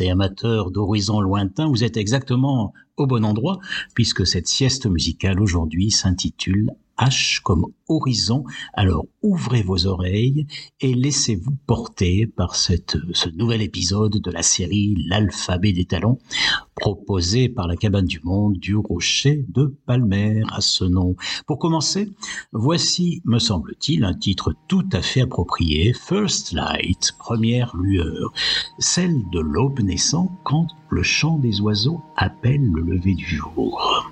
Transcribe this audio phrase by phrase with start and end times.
[0.00, 3.60] Et amateurs d'horizons lointains, vous êtes exactement au bon endroit,
[3.94, 8.44] puisque cette sieste musicale aujourd'hui s'intitule H comme horizon.
[8.74, 10.46] Alors ouvrez vos oreilles
[10.80, 16.18] et laissez-vous porter par cette, ce nouvel épisode de la série L'alphabet des talents,
[16.76, 21.16] proposé par la cabane du monde du rocher de Palmer à ce nom.
[21.46, 22.10] Pour commencer,
[22.52, 28.32] voici, me semble-t-il, un titre tout à fait approprié, First Light, première lueur,
[28.78, 34.10] celle de l'aube naissant quand le chant des oiseaux appelle le lever du jour.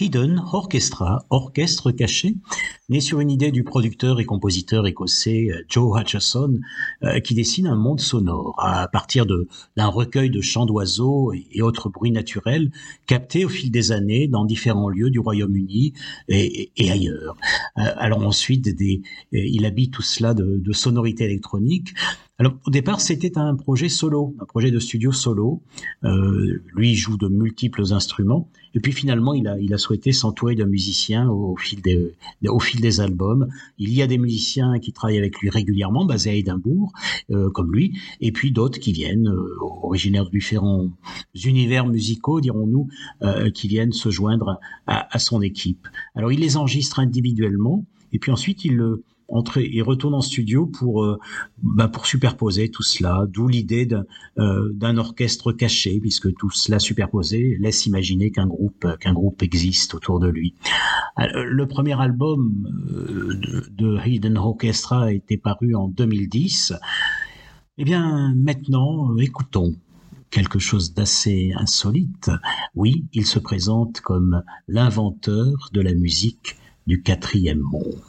[0.00, 2.36] Hidden Orchestra, orchestre caché,
[2.88, 6.60] né sur une idée du producteur et compositeur écossais euh, Joe Hutcherson,
[7.02, 11.88] euh, qui dessine un monde sonore à partir d'un recueil de chants d'oiseaux et, autres
[11.88, 12.70] bruits naturels
[13.06, 15.92] captés au fil des années dans différents lieux du Royaume-Uni
[16.28, 17.36] et, ailleurs.
[17.74, 18.68] alors ensuite,
[19.32, 21.94] il habite tout cela de, de sonorités électroniques
[22.38, 25.60] alors au départ, c'était un projet solo, un projet de studio solo.
[26.04, 30.12] Euh, lui il joue de multiples instruments, et puis finalement, il a, il a souhaité
[30.12, 32.14] s'entourer d'un musicien au, fil des,
[32.46, 33.48] au fil des albums.
[33.78, 36.92] Il y a des musiciens qui travaillent avec lui régulièrement, basés à Édimbourg,
[37.30, 40.88] euh, comme lui, et puis d'autres qui viennent, euh, originaires de différents
[41.44, 42.88] univers musicaux, dirons-nous,
[43.22, 45.88] euh, qui viennent se joindre à, à, son équipe.
[46.14, 49.02] Alors il les enregistre individuellement, et puis ensuite il le
[49.56, 51.18] et retourne en studio pour euh,
[51.62, 54.04] bah, pour superposer tout cela, d'où l'idée d'un
[54.38, 60.28] euh, d'un orchestre caché, puisque tout cela superposé laisse imaginer qu'un groupe existe autour de
[60.28, 60.54] lui.
[61.16, 66.74] le premier album euh, de, de Hidden Orchestra été paru en 2010.
[67.80, 69.74] Eh bien, maintenant, écoutons
[70.30, 72.30] quelque chose d'assez insolite.
[72.74, 78.02] Oui, il se présente comme l'inventeur de la musique du quatrième monde.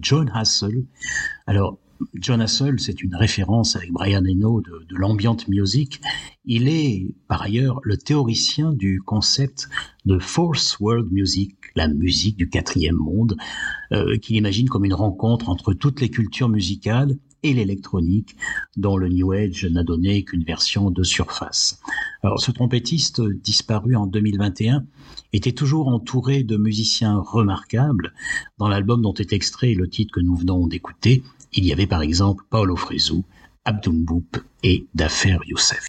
[0.00, 0.84] John Hassel.
[1.46, 1.78] Alors,
[2.14, 6.00] John Hassel, c'est une référence avec Brian Eno de, de l'ambient music.
[6.44, 9.68] Il est, par ailleurs, le théoricien du concept
[10.04, 13.36] de Fourth World Music, la musique du quatrième monde,
[13.92, 18.36] euh, qu'il imagine comme une rencontre entre toutes les cultures musicales et l'électronique,
[18.76, 21.80] dont le New Age n'a donné qu'une version de surface.
[22.22, 24.84] Alors, ce trompettiste, disparu en 2021,
[25.32, 28.12] était toujours entouré de musiciens remarquables.
[28.58, 31.22] Dans l'album dont est extrait le titre que nous venons d'écouter,
[31.52, 33.22] il y avait par exemple Paolo Fresu,
[33.64, 35.86] Abdoum Boop et Dafer Youssef.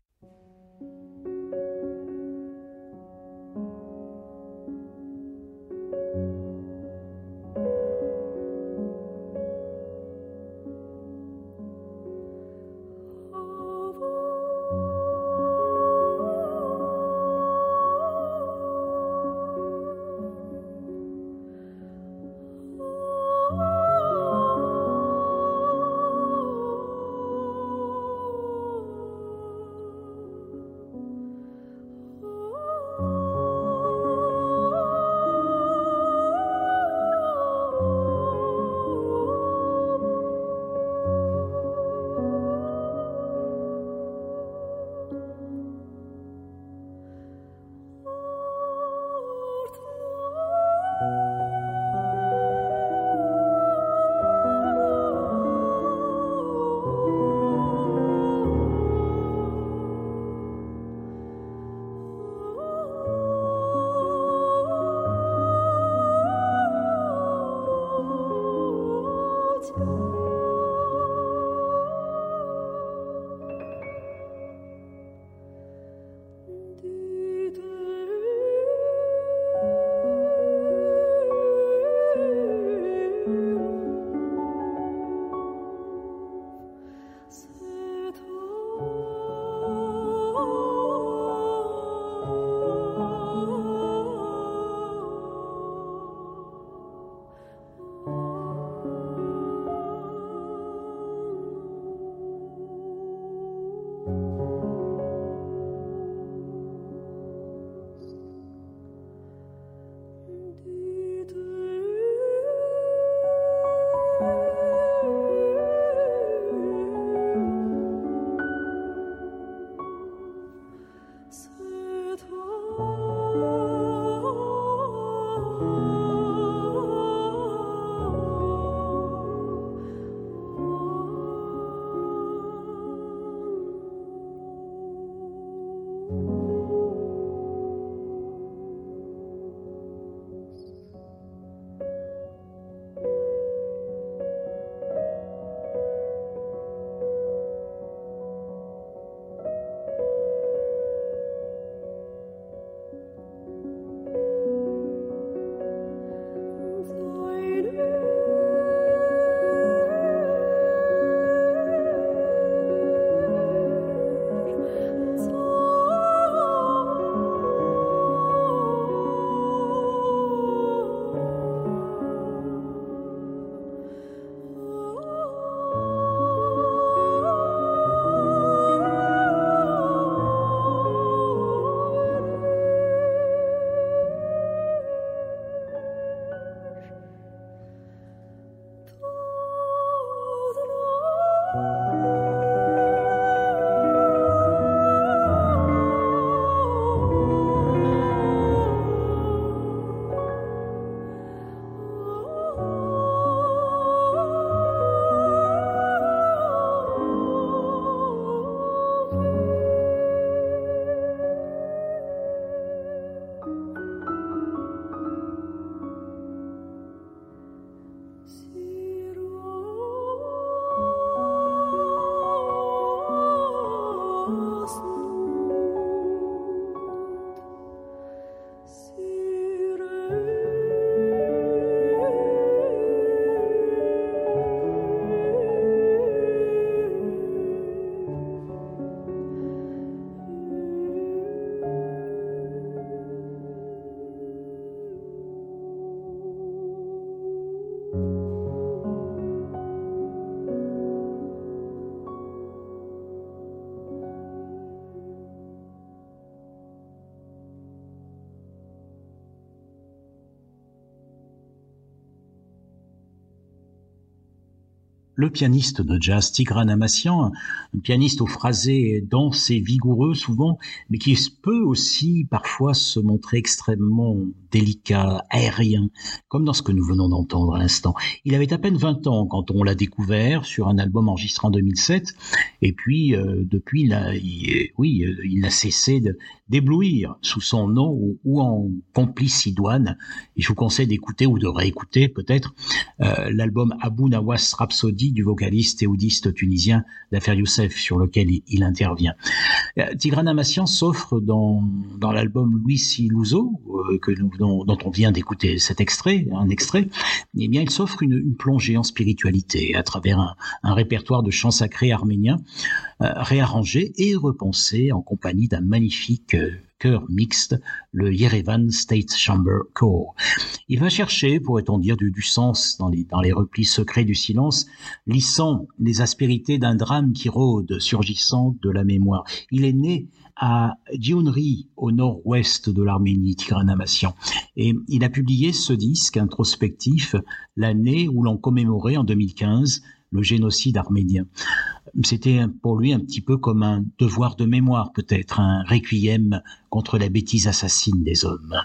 [265.17, 267.31] Le pianiste de jazz Tigran Amassian,
[267.75, 270.59] un pianiste au phrasé dense et vigoureux souvent,
[270.91, 274.15] mais qui peut aussi parfois se montrer extrêmement
[274.51, 275.89] délicat, aérien,
[276.27, 277.93] comme dans ce que nous venons d'entendre à l'instant.
[278.25, 281.51] Il avait à peine 20 ans quand on l'a découvert sur un album enregistré en
[281.51, 282.15] 2007,
[282.61, 286.01] et puis euh, depuis, il oui, euh, il n'a cessé
[286.49, 289.97] d'éblouir sous son nom ou, en complice idoine.
[290.35, 292.53] Et je vous conseille d'écouter ou de réécouter peut-être
[293.01, 295.87] euh, l'album Abu Nawas Rhapsody du vocaliste et
[296.33, 299.13] tunisien Dafer Youssef sur lequel il, intervient.
[299.99, 301.63] Tigran Amassian s'offre dans,
[301.97, 303.61] dans l'album Louis Silouzo,
[304.01, 306.87] que nous dont, on vient d'écouter cet extrait, un extrait,
[307.37, 311.91] eh bien, il s'offre une, plongée en spiritualité à travers un, répertoire de chants sacrés
[311.91, 312.37] arméniens
[313.01, 317.55] euh, réarrangés et repensés en compagnie d'un magnifique euh, chœur mixte,
[317.91, 320.13] le Yerevan State Chamber Choir.
[320.67, 324.67] Il va chercher, pourrait-on dire, du, sens dans les, replis secrets du silence,
[325.05, 329.23] lissant les aspérités d'un drame qui rôde, surgissant de la mémoire.
[329.51, 334.13] Il est né à Gyunri, au nord-ouest de l'Arménie, Tigran Amassian.
[334.55, 337.15] Et il a publié ce disque introspectif
[337.55, 341.25] l'année où l'on commémorait en 2015 le génocide arménien.
[342.03, 346.97] C'était pour lui un petit peu comme un devoir de mémoire peut-être, un requiem contre
[346.97, 348.55] la bêtise assassine des hommes.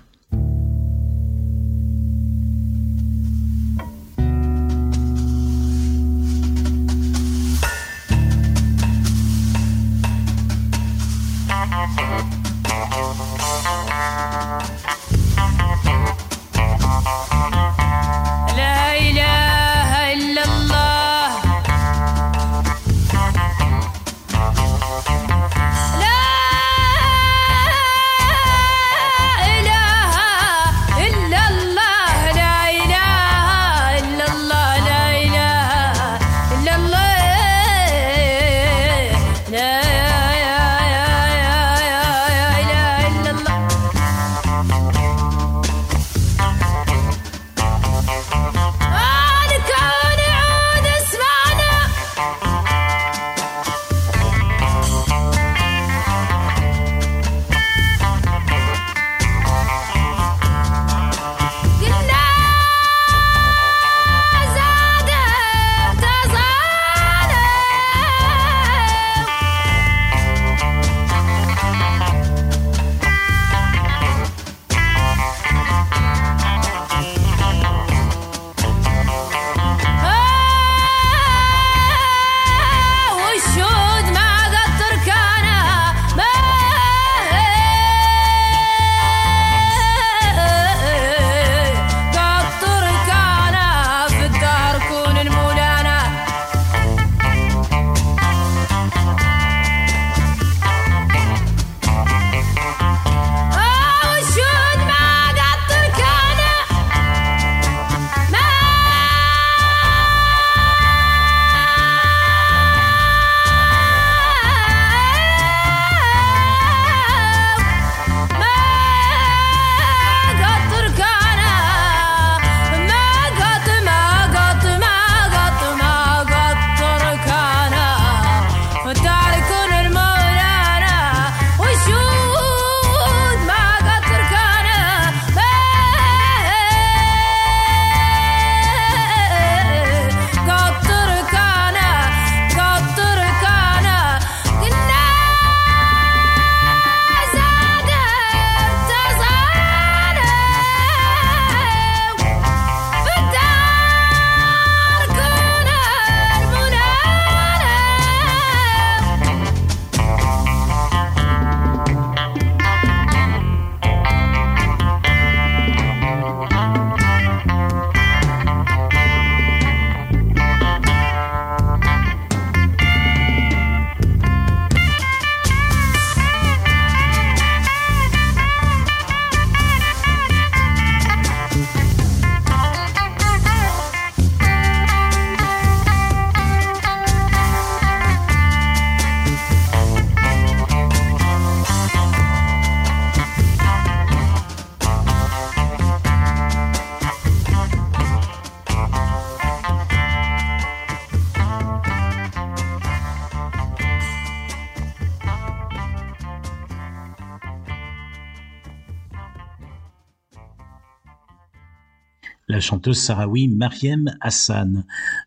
[212.63, 214.85] Chanteuse sahraoui Mariem Hassan.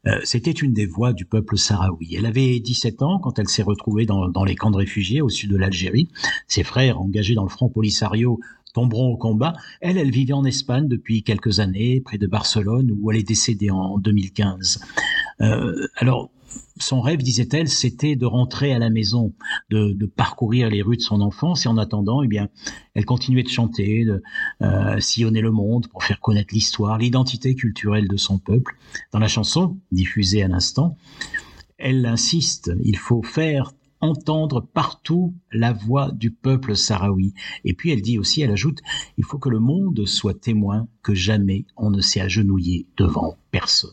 [0.07, 2.15] Euh, c'était une des voix du peuple sahraoui.
[2.15, 5.51] Elle avait 17 ans quand elle s'est retrouvée dans, les camps de réfugiés au sud
[5.51, 6.09] de l'Algérie.
[6.47, 8.39] Ses frères, engagés dans le front Polisario,
[8.73, 9.53] tomberont au combat.
[9.81, 13.69] Elle, elle vivait en Espagne depuis quelques années, près de Barcelone, où elle est décédée
[13.69, 14.81] en 2015.
[15.41, 16.29] Euh, alors,
[16.77, 19.33] son rêve, disait-elle, c'était de rentrer à la maison,
[19.69, 21.65] de, parcourir les rues de son enfance.
[21.65, 22.49] Et en attendant, eh bien,
[22.93, 24.21] elle continuait de chanter, de
[24.61, 28.77] euh, sillonner le monde pour faire connaître l'histoire, l'identité culturelle de son peuple.
[29.11, 30.97] Dans la chanson, diffusée à l'instant,
[31.77, 37.33] elle insiste, il faut faire entendre partout la voix du peuple sahraoui.
[37.63, 38.79] Et puis elle dit aussi, elle ajoute,
[39.17, 43.91] il faut que le monde soit témoin que jamais on ne s'est agenouillé devant personne.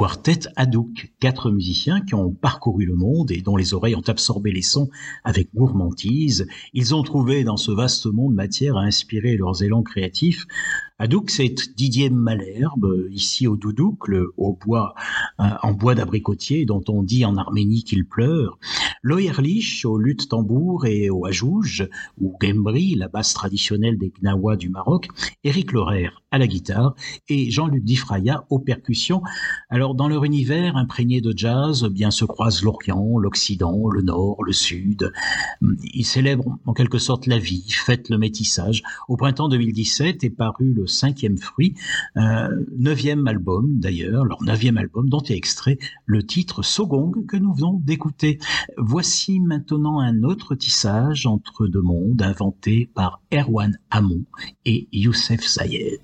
[0.00, 4.50] Quartet Hadouk, quatre musiciens qui ont parcouru le monde et dont les oreilles ont absorbé
[4.50, 4.88] les sons
[5.24, 6.46] avec gourmandise.
[6.72, 10.46] Ils ont trouvé dans ce vaste monde matière à inspirer leurs élans créatifs
[11.02, 14.94] Hadouk, c'est Didier Malherbe, ici au Doudouk, le haut bois,
[15.40, 18.58] euh, en bois d'abricotier, dont on dit en Arménie qu'il pleure.
[19.02, 21.88] Loïerlich au luth tambour et au hajouj,
[22.20, 25.08] ou Gembri, la basse traditionnelle des Gnawa du Maroc.
[25.42, 26.94] Éric Lorer à la guitare
[27.30, 29.22] et Jean-Luc Difraya aux percussions.
[29.70, 34.52] Alors, dans leur univers imprégné de jazz, bien se croisent l'Orient, l'Occident, le Nord, le
[34.52, 35.12] Sud.
[35.94, 38.82] Ils célèbrent en quelque sorte la vie, fêtent le métissage.
[39.08, 41.74] Au printemps 2017 est paru le cinquième fruit,
[42.16, 47.54] euh, neuvième album d'ailleurs, leur neuvième album dont est extrait le titre Sogong que nous
[47.54, 48.38] venons d'écouter.
[48.76, 54.24] Voici maintenant un autre tissage entre deux mondes inventé par Erwan Hamon
[54.64, 56.00] et Youssef Zayed.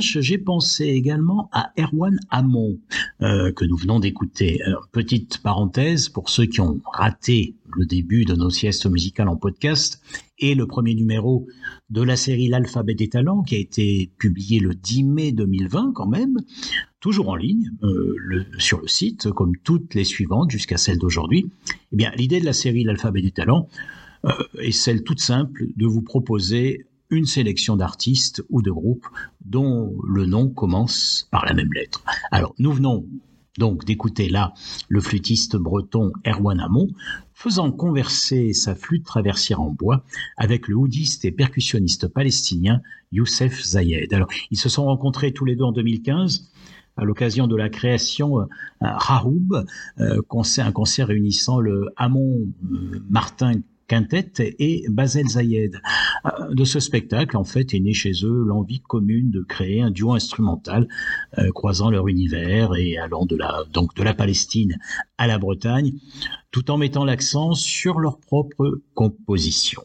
[0.00, 2.78] J'ai pensé également à Erwan Hamon,
[3.22, 4.60] euh, que nous venons d'écouter.
[4.92, 10.00] Petite parenthèse, pour ceux qui ont raté le début de nos siestes musicales en podcast,
[10.38, 11.46] et le premier numéro
[11.90, 16.06] de la série L'alphabet des talents, qui a été publié le 10 mai 2020 quand
[16.06, 16.38] même,
[17.00, 21.50] toujours en ligne, euh, sur le site, comme toutes les suivantes jusqu'à celle d'aujourd'hui.
[21.92, 23.68] Eh bien, l'idée de la série L'alphabet des talents
[24.24, 29.06] euh, est celle toute simple de vous proposer une sélection d'artistes ou de groupes
[29.44, 32.02] dont le nom commence par la même lettre.
[32.30, 33.06] Alors, nous venons
[33.58, 34.54] donc d'écouter là
[34.88, 36.88] le flûtiste breton Erwan Hamon,
[37.34, 40.04] faisant converser sa flûte traversière en bois
[40.36, 42.80] avec le houdiste et percussionniste palestinien
[43.12, 44.12] Youssef Zayed.
[44.14, 46.50] Alors, ils se sont rencontrés tous les deux en 2015
[46.96, 48.44] à l'occasion de la création euh,
[48.80, 49.64] Rahoub,
[50.00, 50.20] euh,
[50.58, 53.54] un concert réunissant le Hamon euh, Martin
[53.90, 55.80] Quintet et Basel Zayed.
[56.24, 59.90] Euh, de ce spectacle, en fait, est née chez eux l'envie commune de créer un
[59.90, 60.86] duo instrumental
[61.38, 64.78] euh, croisant leur univers et allant de la, donc de la Palestine
[65.18, 65.94] à la Bretagne,
[66.52, 69.82] tout en mettant l'accent sur leur propre composition.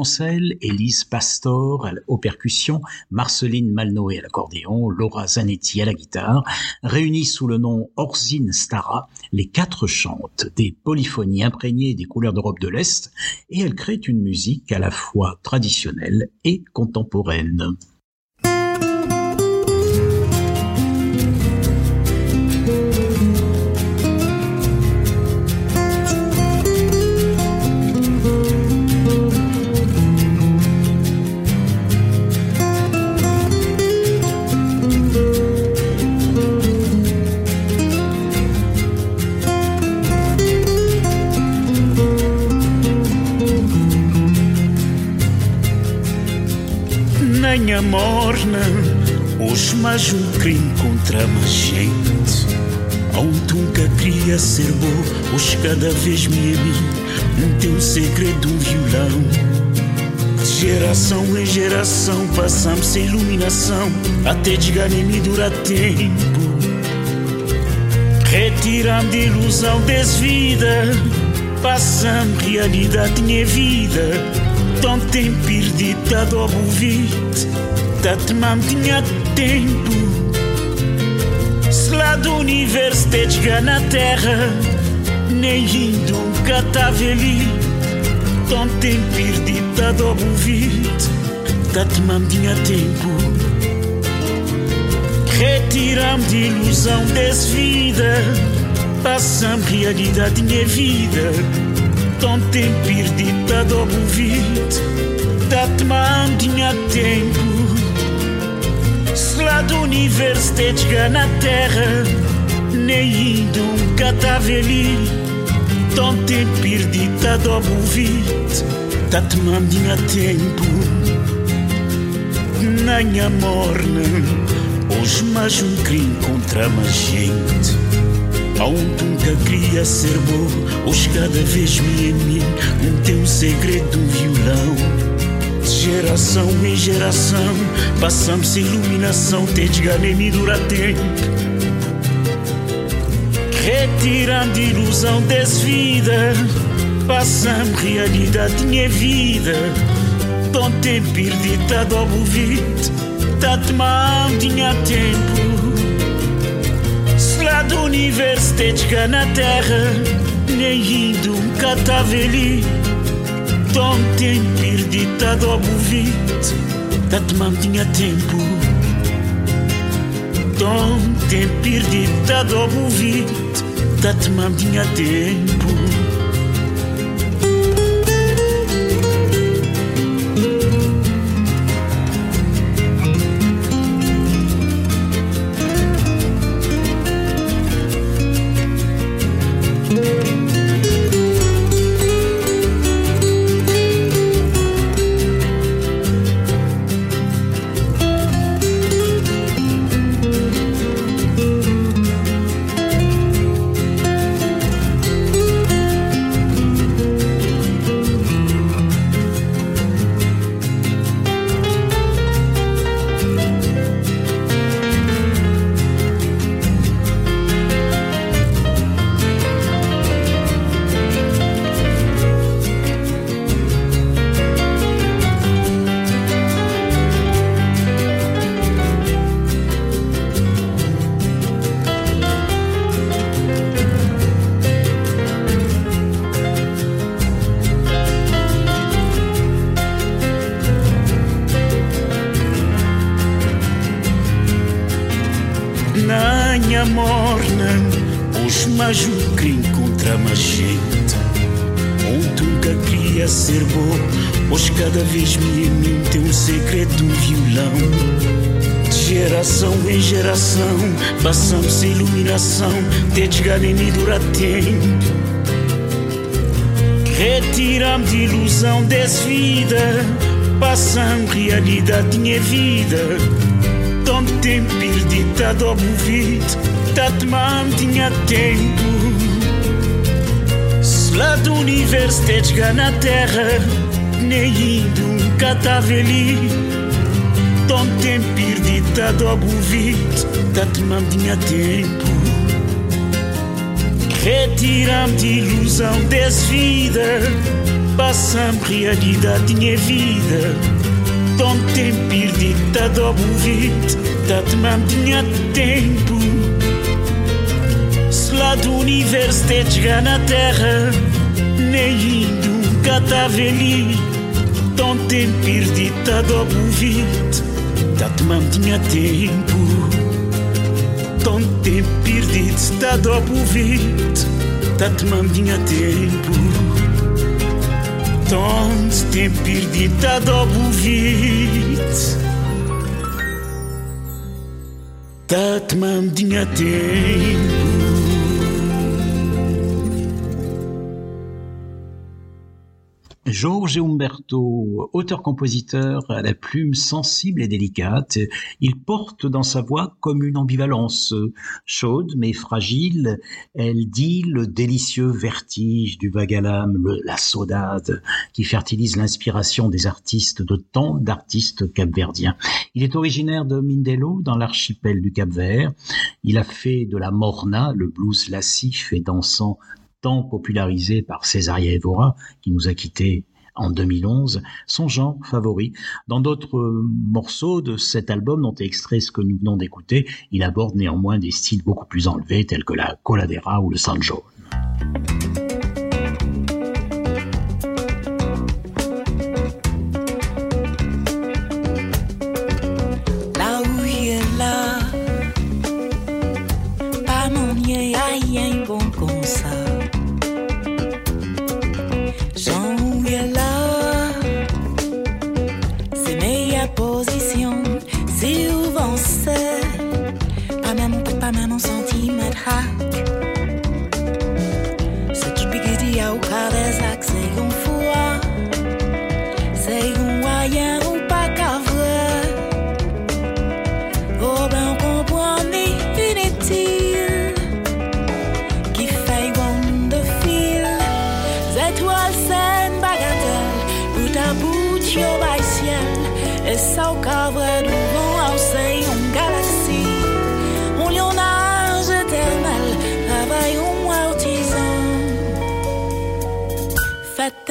[0.00, 2.80] Violoncelle, Elise Pastor aux percussions,
[3.10, 6.42] Marceline Malnoé à l'accordéon, Laura Zanetti à la guitare.
[6.82, 12.60] Réunies sous le nom Orzine Stara, les quatre chantent des polyphonies imprégnées des couleurs d'Europe
[12.60, 13.12] de l'Est
[13.50, 17.76] et elles créent une musique à la fois traditionnelle et contemporaine.
[49.92, 52.46] Hoje mais um crime contra a gente
[53.12, 56.54] Onde nunca queria ser bom Hoje cada vez me
[57.58, 59.20] tem um segredo, um violão.
[60.38, 63.90] De geração em geração Passamos sem iluminação
[64.24, 64.72] Até de
[65.02, 66.40] me dura tempo.
[68.26, 70.84] Retiramos de ilusão desvida
[71.62, 74.08] Passamos realidade minha vida.
[74.80, 77.46] Tant tem perdido, tá do ouvinte,
[78.02, 79.02] tá te mantinha
[79.40, 79.90] tempo.
[81.72, 84.50] Se lá do universo te chegar na terra,
[85.30, 86.20] nem indo
[86.72, 87.48] tá ali.
[88.50, 91.08] Tant tem perdido, tá do ouvinte,
[91.72, 93.08] tá te mantinha tempo.
[95.38, 98.22] Retiramos de ilusão desse vida,
[99.02, 101.32] passamos realidade minha vida
[102.20, 104.68] Tant tempo perdido do ouvido
[105.48, 107.49] Dat man tinha tempo
[110.60, 112.04] Te chega na terra.
[112.72, 114.96] Nem indo um cataveli
[115.94, 118.64] Tant tempo perdido do ouvido
[119.10, 120.64] Dat man tinha tempo
[122.84, 127.76] Nem amor não Hoje mais um crime contra a gente.
[128.58, 132.42] Aonde nunca queria ser bom, hoje cada vez me em mim
[132.86, 135.09] um teu segredo, um violão.
[135.62, 137.54] De geração em geração,
[138.00, 139.68] passamos iluminação, te
[140.14, 141.00] me dura tempo.
[143.62, 146.34] Retirando ilusão dessa vida,
[147.06, 149.54] passamos realidade minha vida.
[150.52, 153.72] Tão tempo perdido, tá do ouvido, tá te
[154.38, 155.40] tinha tempo
[157.70, 159.92] do universo te na terra
[160.56, 162.64] Nem indo um cataveli
[163.72, 166.54] Tom te-ai pierdit, a dobovit,
[167.08, 168.58] dar m-am tinha timpul.
[170.58, 172.44] Tom te-ai pierdit, a
[174.96, 175.89] tinha.
[246.70, 247.66] minha morna,
[248.46, 249.04] os mais
[249.34, 251.16] crim encontra mais gente
[252.06, 257.72] Ontem nunca queria ser bom, hoje cada vez me mente um segredo um violão.
[258.88, 260.78] De geração em geração,
[261.24, 262.72] passamos iluminação,
[263.14, 264.86] te e dura tempo.
[267.18, 270.06] Retiramos de ilusão desvida,
[270.60, 273.49] passam realidade minha vida.
[274.20, 276.44] Tão tempo perdido a do movit
[276.94, 277.14] dat
[277.78, 278.82] tinha tempo
[281.16, 283.58] Lá do universo te chega na terra
[284.20, 286.36] Nem indo nunca tava ali
[287.66, 292.04] Tom tempo perdido do abuvit Dat man tinha tempo
[294.22, 297.22] Retiram de ilusão desvida
[297.96, 300.69] Passam realidade minha vida
[301.40, 303.96] Tão tempo perdido, tá do ouvido,
[304.28, 305.24] tá tomando minha
[305.54, 306.18] tempo.
[308.12, 310.90] Se lá do universo te chegar na terra,
[311.58, 313.98] nem indo, tá ali.
[314.76, 319.56] Tão tempo perdido, tá do ouvido, tá tomando minha tempo.
[321.24, 324.12] Tão tempo perdido, está do ouvido,
[324.76, 326.99] tá tomando minha tempo
[328.32, 331.90] atunci te-am pierdit adobuvit
[335.26, 337.79] Tot m-am din tempo.
[343.32, 348.18] Georges Umberto, auteur-compositeur à la plume sensible et délicate,
[348.60, 351.14] il porte dans sa voix comme une ambivalence
[351.64, 353.20] chaude mais fragile.
[353.54, 358.02] Elle dit le délicieux vertige du l'âme, la saudade
[358.32, 362.36] qui fertilise l'inspiration des artistes, de tant d'artistes capverdiens.
[362.74, 365.72] Il est originaire de Mindelo, dans l'archipel du Cap-Vert.
[366.24, 369.58] Il a fait de la morna, le blues lascif et dansant
[370.00, 373.24] tant popularisé par Césaria Evora, qui nous a quittés
[373.54, 375.72] en 2011, son genre favori.
[376.08, 380.42] Dans d'autres morceaux de cet album dont est extrait ce que nous venons d'écouter, il
[380.42, 384.24] aborde néanmoins des styles beaucoup plus enlevés tels que la coladera ou le sanjo.
[412.44, 412.89] Ha.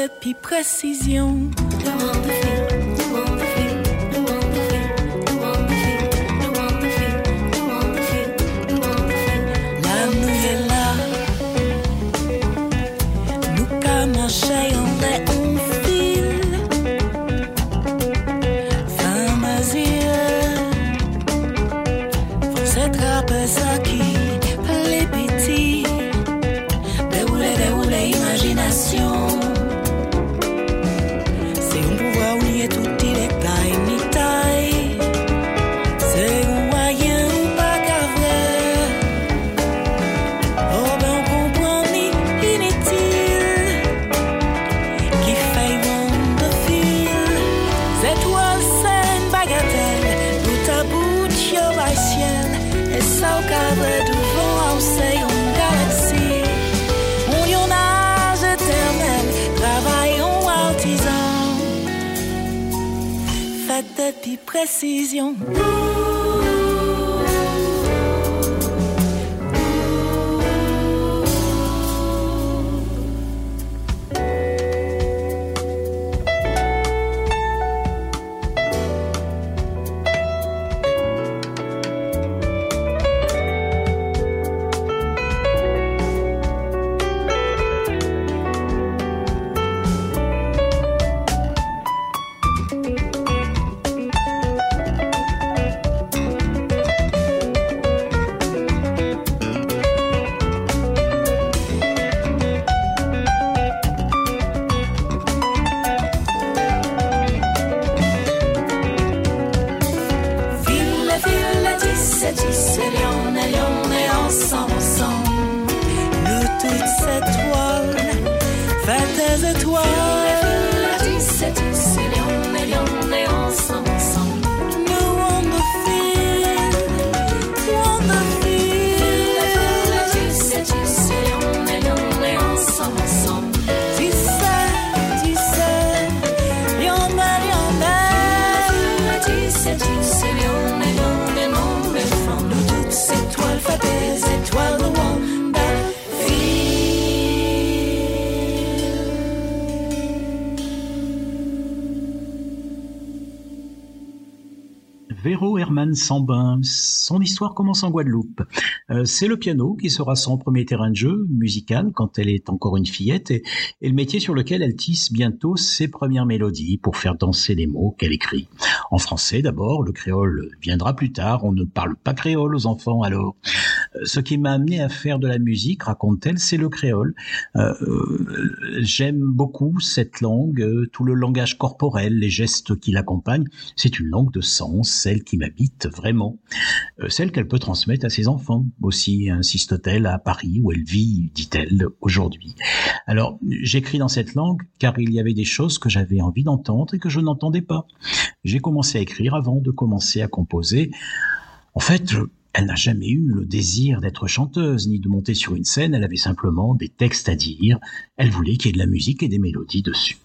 [0.07, 1.49] Puis précision.
[1.83, 2.88] précision.
[155.21, 156.61] Véro Herman Sambin.
[156.63, 158.41] Son histoire commence en Guadeloupe.
[158.91, 162.49] Euh, c'est le piano qui sera son premier terrain de jeu musical quand elle est
[162.49, 163.43] encore une fillette et,
[163.81, 167.95] le métier sur lequel elle tisse bientôt ses premières mélodies pour faire danser les mots
[167.97, 168.47] qu'elle écrit.
[168.91, 171.43] En français d'abord, le créole viendra plus tard.
[171.43, 173.35] On ne parle pas créole aux enfants alors.
[173.95, 177.15] Euh, ce qui m'a amené à faire de la musique, raconte-t-elle, c'est le créole.
[177.55, 177.73] Euh,
[178.81, 183.47] j'aime beaucoup cette langue, tout le langage corporel, les gestes qui l'accompagnent.
[183.75, 186.39] C'est une langue de sens, celle qui m'habite vraiment,
[187.01, 191.31] euh, celle qu'elle peut transmettre à ses enfants aussi, insiste-t-elle, à Paris où elle vit,
[191.33, 192.55] dit-elle, aujourd'hui.
[193.07, 196.93] Alors, j'écris dans cette langue car il y avait des choses que j'avais envie d'entendre
[196.93, 197.85] et que je n'entendais pas.
[198.43, 200.91] J'ai commencé à écrire avant de commencer à composer.
[201.73, 202.15] En fait,
[202.53, 206.03] elle n'a jamais eu le désir d'être chanteuse ni de monter sur une scène, elle
[206.03, 207.79] avait simplement des textes à dire,
[208.17, 210.17] elle voulait qu'il y ait de la musique et des mélodies dessus.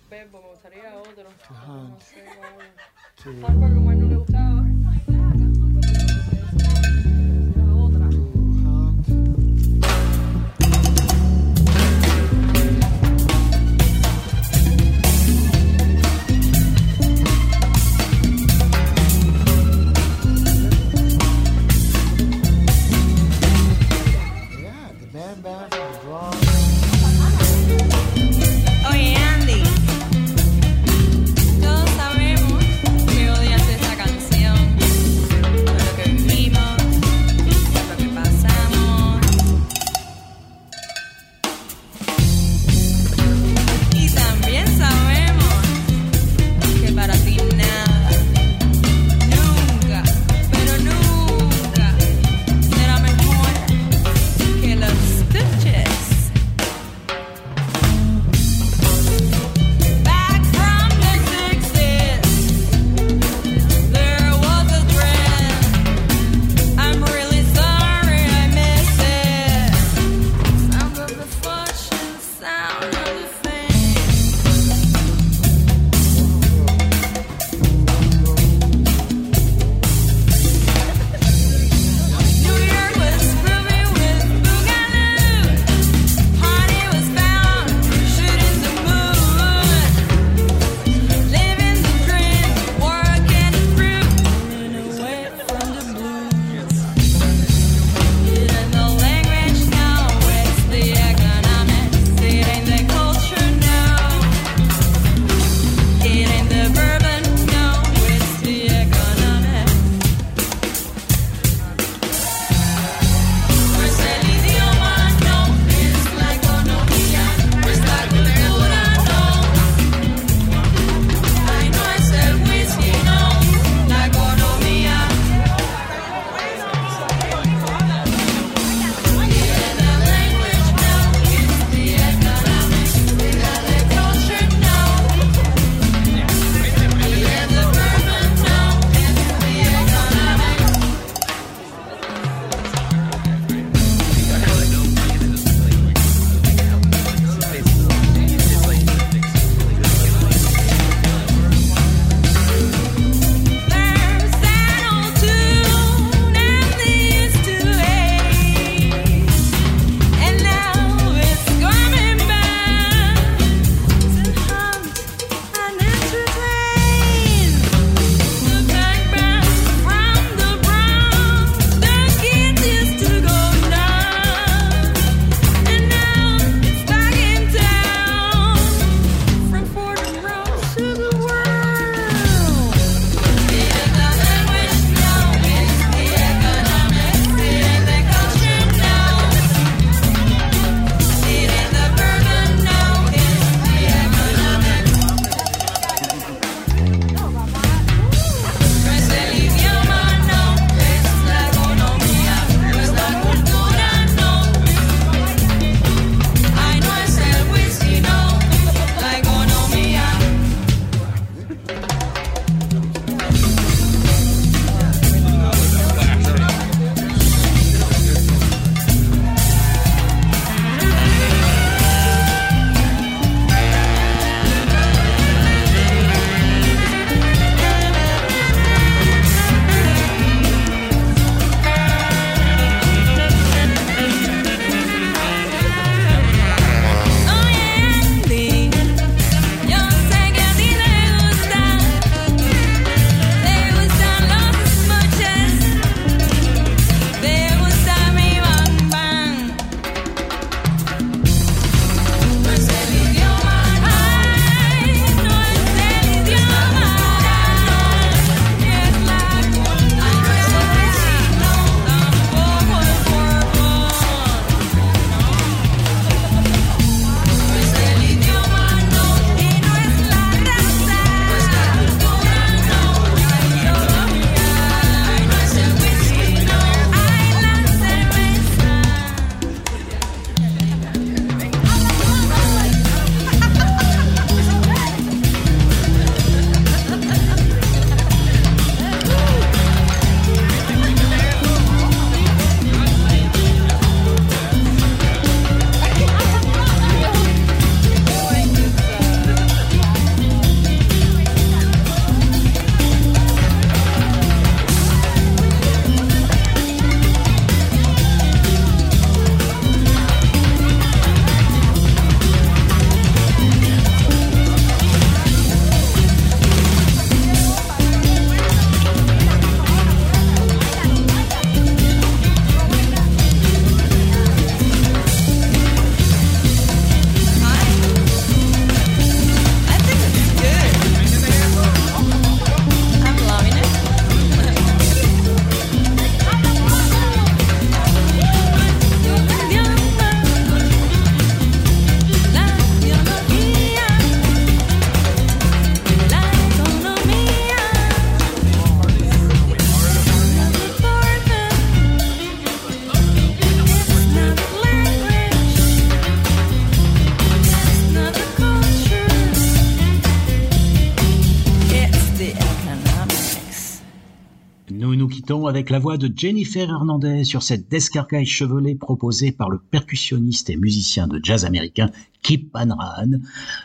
[365.55, 370.57] Avec la voix de Jennifer Hernandez sur cette descarcaille chevelée proposée par le percussionniste et
[370.57, 371.91] musicien de jazz américain
[372.25, 373.21] Kip Panran.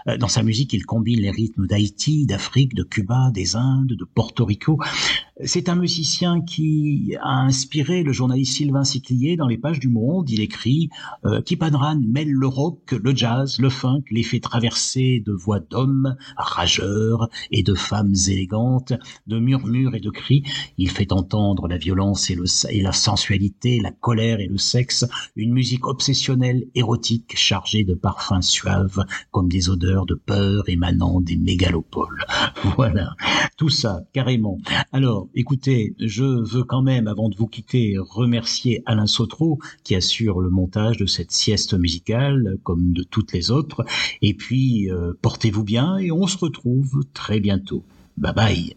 [0.07, 4.03] Euh, dans sa musique, il combine les rythmes d'Haïti, d'Afrique, de Cuba, des Indes, de
[4.03, 4.77] Porto Rico.
[5.45, 10.29] C'est un musicien qui a inspiré le journaliste Sylvain Siclier dans les pages du Monde.
[10.29, 10.89] Il écrit
[11.25, 15.61] euh, Kip Panran mêle le rock, le jazz, le funk, les fait traverser de voix
[15.61, 18.91] d'hommes rageurs et de femmes élégantes,
[19.27, 20.43] de murmures et de cris.
[20.77, 25.05] Il fait entendre la violence et, le, et la sensualité, la colère et le sexe,
[25.37, 31.37] une musique obsessionnelle, érotique, chargée de parfums suaves comme des odeurs de peur émanant des
[31.37, 32.25] mégalopoles.
[32.75, 33.15] voilà,
[33.57, 34.57] tout ça, carrément.
[34.91, 40.39] Alors, écoutez, je veux quand même, avant de vous quitter, remercier Alain Sautreau qui assure
[40.39, 43.85] le montage de cette sieste musicale, comme de toutes les autres.
[44.21, 47.83] Et puis, euh, portez-vous bien et on se retrouve très bientôt.
[48.17, 48.75] Bye bye.